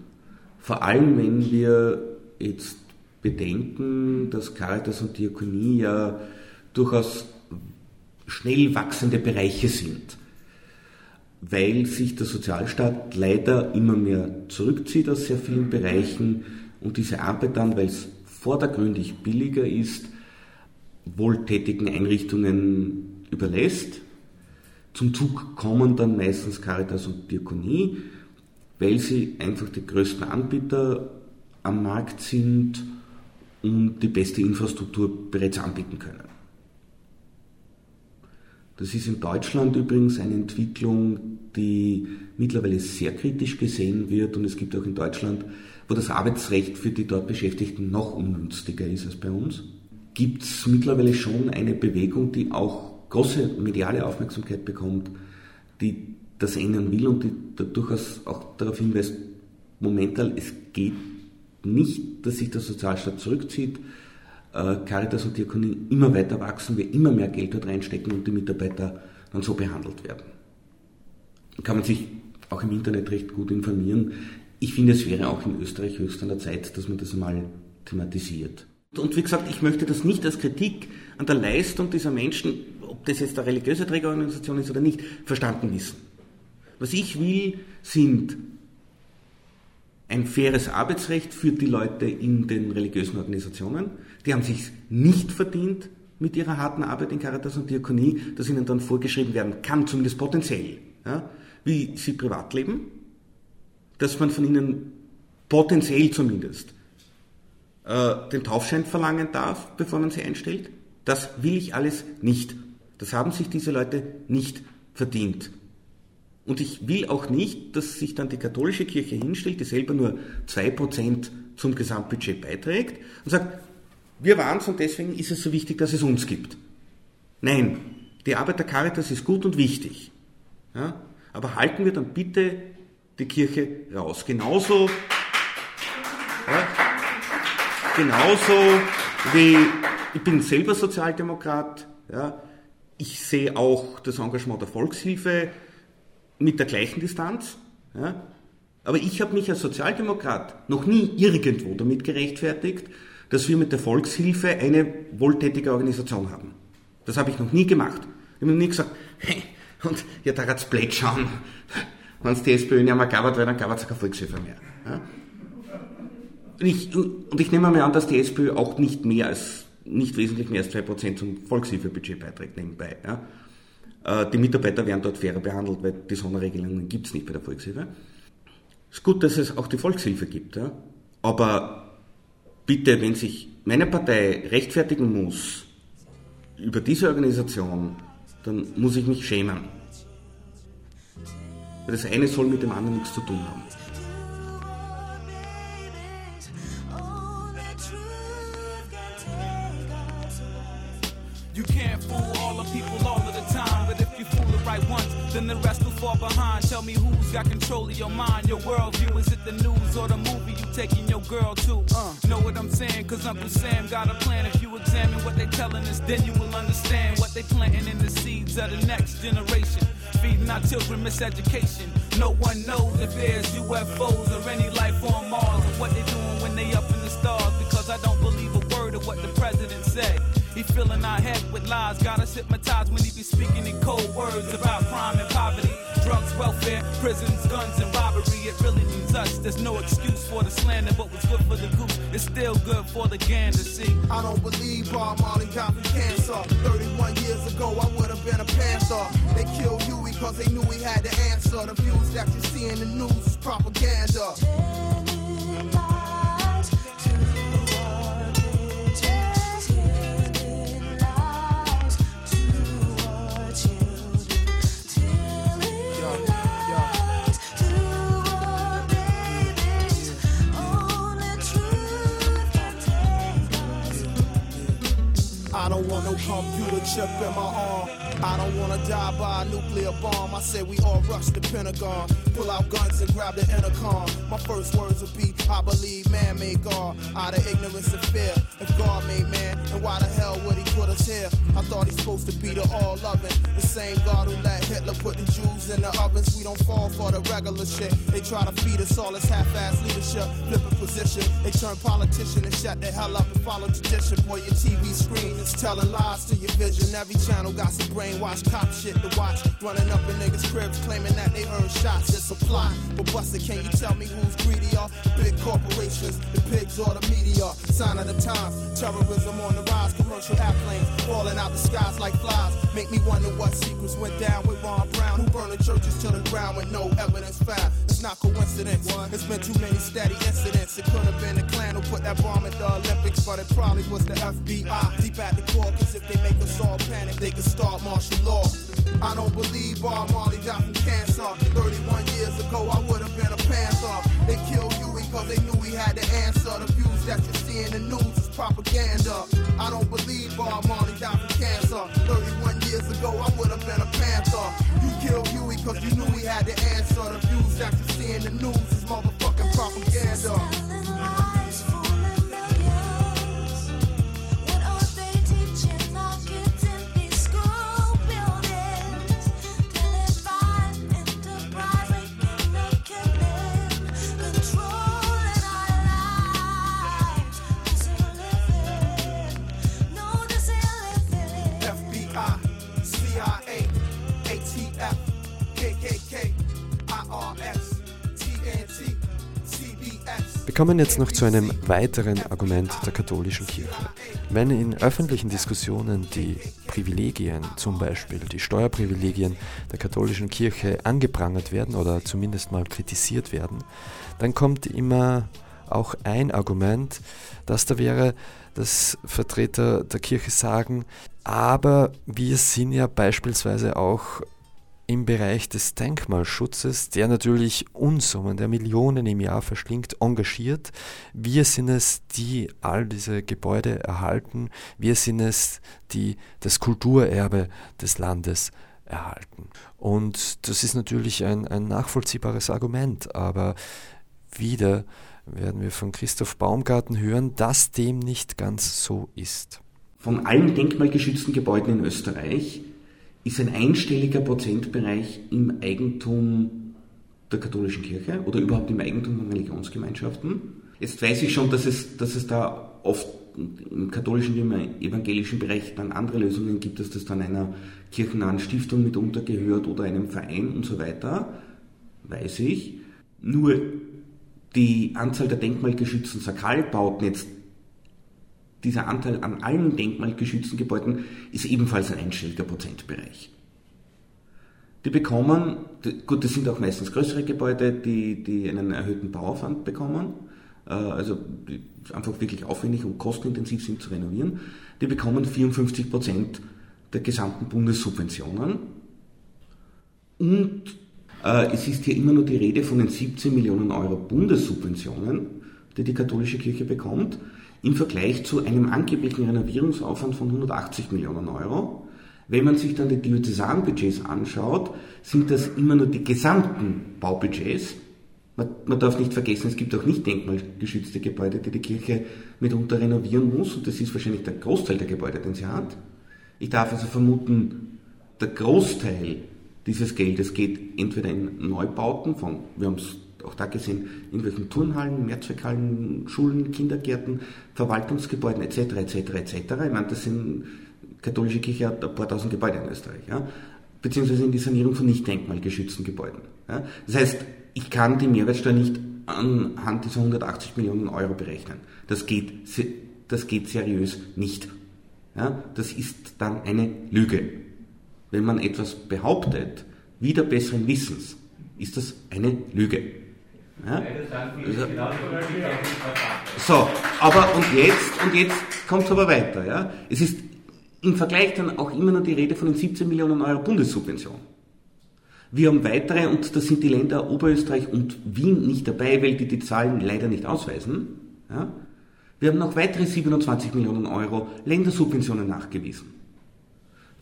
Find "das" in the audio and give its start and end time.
38.75-38.93, 45.93-46.09, 56.39-56.55, 76.97-77.13, 79.85-80.05, 83.05-83.19, 111.05-111.29, 112.97-113.13, 143.99-144.19, 157.05-157.17, 191.95-192.05, 407.45-407.65, 426.41-426.59, 430.47-430.63, 456.89-457.05, 476.23-476.33, 505.31-505.47, 513.67-513.79, 529.87-530.03, 536.87-536.95, 541.87-542.05, 543.09-543.27, 545.53-545.73, 551.77-551.95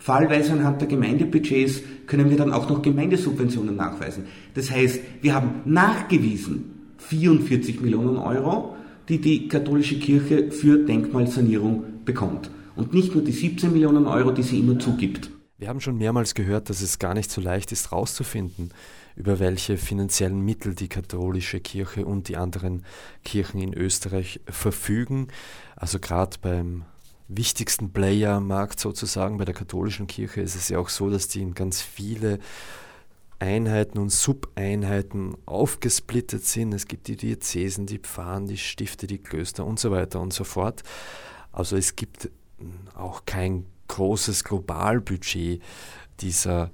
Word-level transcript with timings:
Fallweise 0.01 0.53
anhand 0.53 0.81
der 0.81 0.87
Gemeindebudgets 0.87 1.83
können 2.07 2.31
wir 2.31 2.37
dann 2.37 2.51
auch 2.51 2.67
noch 2.67 2.81
Gemeindesubventionen 2.81 3.75
nachweisen. 3.75 4.23
Das 4.55 4.71
heißt, 4.71 4.99
wir 5.21 5.35
haben 5.35 5.61
nachgewiesen 5.65 6.95
44 6.97 7.81
Millionen 7.81 8.17
Euro, 8.17 8.75
die 9.09 9.21
die 9.21 9.47
katholische 9.47 9.99
Kirche 9.99 10.51
für 10.51 10.79
Denkmalsanierung 10.79 11.83
bekommt. 12.03 12.49
und 12.75 12.95
nicht 12.95 13.13
nur 13.13 13.23
die 13.23 13.31
17 13.31 13.71
Millionen 13.73 14.07
Euro, 14.07 14.31
die 14.31 14.41
sie 14.41 14.57
immer 14.57 14.79
zugibt. 14.79 15.29
Wir 15.59 15.67
haben 15.67 15.81
schon 15.81 15.99
mehrmals 15.99 16.33
gehört, 16.33 16.71
dass 16.71 16.81
es 16.81 16.97
gar 16.97 17.13
nicht 17.13 17.29
so 17.29 17.39
leicht 17.39 17.71
ist, 17.71 17.91
herauszufinden, 17.91 18.71
über 19.15 19.39
welche 19.39 19.77
finanziellen 19.77 20.41
Mittel 20.41 20.73
die 20.73 20.87
katholische 20.87 21.59
Kirche 21.59 22.05
und 22.05 22.27
die 22.27 22.37
anderen 22.37 22.85
Kirchen 23.23 23.61
in 23.61 23.75
Österreich 23.75 24.39
verfügen. 24.47 25.27
Also 25.75 25.99
gerade 25.99 26.37
beim 26.41 26.85
wichtigsten 27.38 27.91
Player 27.91 28.34
am 28.34 28.47
Markt 28.47 28.79
sozusagen, 28.79 29.38
bei 29.38 29.45
der 29.45 29.53
katholischen 29.53 30.07
Kirche 30.07 30.41
ist 30.41 30.55
es 30.55 30.69
ja 30.69 30.79
auch 30.79 30.89
so, 30.89 31.09
dass 31.09 31.27
die 31.27 31.41
in 31.41 31.53
ganz 31.53 31.82
viele 31.82 32.39
Einheiten 33.39 33.97
und 33.97 34.11
Subeinheiten 34.11 35.36
aufgesplittet 35.45 36.45
sind. 36.45 36.73
Es 36.73 36.88
gibt 36.88 37.07
die 37.07 37.15
Diözesen, 37.15 37.88
die 37.88 37.97
Pfarren, 37.97 38.45
die 38.47 38.57
Stifte, 38.57 39.07
die 39.07 39.17
Klöster 39.17 39.65
und 39.65 39.79
so 39.79 39.91
weiter 39.91 40.19
und 40.19 40.32
so 40.32 40.43
fort. 40.43 40.84
Also 41.51 41.75
es 41.75 41.95
gibt 41.95 42.29
auch 42.93 43.25
kein 43.25 43.65
großes 43.88 44.43
Globalbudget 44.43 45.61
dieser 46.19 46.71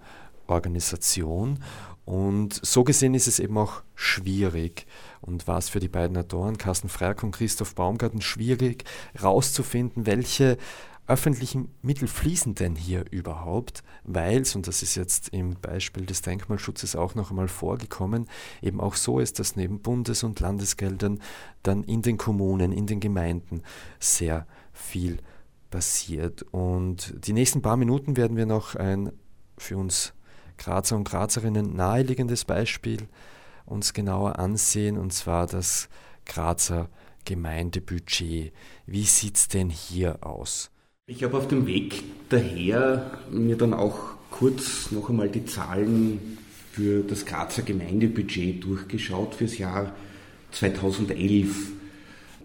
Organisation. 0.47 1.59
Und 2.07 2.65
so 2.65 2.85
gesehen 2.85 3.15
ist 3.15 3.27
es 3.27 3.37
eben 3.37 3.57
auch 3.57 3.83
schwierig 3.93 4.87
und 5.19 5.45
war 5.45 5.57
es 5.57 5.67
für 5.67 5.81
die 5.81 5.89
beiden 5.89 6.15
Autoren, 6.15 6.57
Carsten 6.57 6.87
Frerk 6.87 7.21
und 7.21 7.31
Christoph 7.31 7.75
Baumgarten, 7.75 8.21
schwierig 8.21 8.85
herauszufinden, 9.13 10.05
welche 10.05 10.57
öffentlichen 11.05 11.69
Mittel 11.81 12.07
fließen 12.07 12.55
denn 12.55 12.77
hier 12.77 13.03
überhaupt, 13.11 13.83
weil 14.05 14.43
es, 14.43 14.55
und 14.55 14.67
das 14.67 14.83
ist 14.83 14.95
jetzt 14.95 15.27
im 15.33 15.55
Beispiel 15.59 16.05
des 16.05 16.21
Denkmalschutzes 16.21 16.95
auch 16.95 17.13
noch 17.13 17.29
einmal 17.29 17.49
vorgekommen, 17.49 18.29
eben 18.61 18.79
auch 18.79 18.95
so 18.95 19.19
ist, 19.19 19.39
dass 19.39 19.57
neben 19.57 19.81
Bundes- 19.81 20.23
und 20.23 20.39
Landesgeldern 20.39 21.19
dann 21.61 21.83
in 21.83 22.03
den 22.03 22.17
Kommunen, 22.17 22.71
in 22.71 22.87
den 22.87 23.01
Gemeinden 23.01 23.63
sehr 23.99 24.47
viel 24.71 25.17
passiert. 25.69 26.43
Und 26.51 27.13
die 27.27 27.33
nächsten 27.33 27.61
paar 27.61 27.75
Minuten 27.75 28.15
werden 28.15 28.37
wir 28.37 28.45
noch 28.45 28.75
ein 28.75 29.11
für 29.57 29.75
uns 29.75 30.13
Grazer 30.57 30.95
und 30.95 31.03
Grazerinnen 31.03 31.75
naheliegendes 31.75 32.45
Beispiel 32.45 33.07
uns 33.65 33.93
genauer 33.93 34.39
ansehen, 34.39 34.97
und 34.97 35.13
zwar 35.13 35.45
das 35.45 35.89
Grazer 36.25 36.89
Gemeindebudget. 37.25 38.53
Wie 38.85 39.03
sieht 39.03 39.35
es 39.35 39.47
denn 39.47 39.69
hier 39.69 40.25
aus? 40.25 40.71
Ich 41.07 41.23
habe 41.23 41.37
auf 41.37 41.47
dem 41.47 41.67
Weg 41.67 42.03
daher 42.29 43.11
mir 43.29 43.57
dann 43.57 43.73
auch 43.73 43.99
kurz 44.29 44.91
noch 44.91 45.09
einmal 45.09 45.29
die 45.29 45.45
Zahlen 45.45 46.37
für 46.71 47.03
das 47.03 47.25
Grazer 47.25 47.63
Gemeindebudget 47.63 48.63
durchgeschaut 48.63 49.35
fürs 49.35 49.57
Jahr 49.57 49.93
2011. 50.51 51.71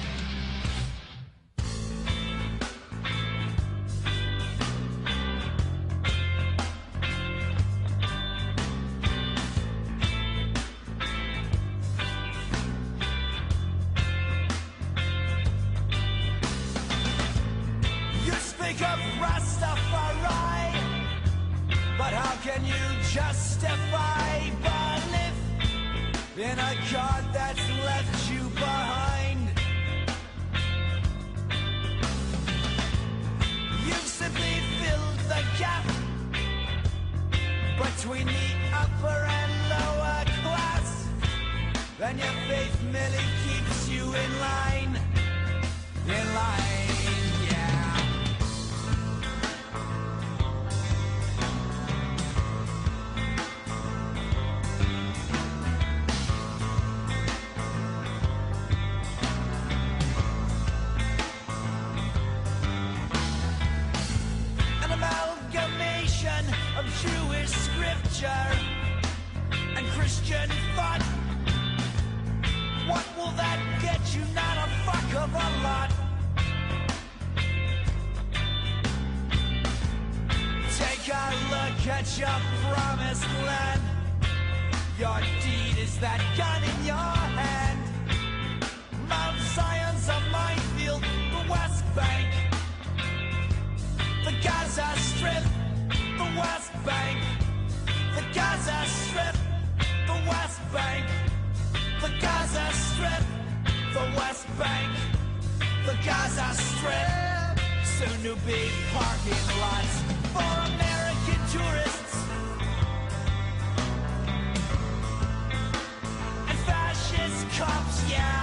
two 108.08 108.24
new 108.24 108.36
big 108.46 108.72
parking 108.94 109.60
lots 109.60 110.02
for 110.34 110.50
American 110.74 111.40
tourists. 111.52 112.16
And 116.48 116.58
fascist 116.60 117.50
cops, 117.58 118.10
yeah. 118.10 118.37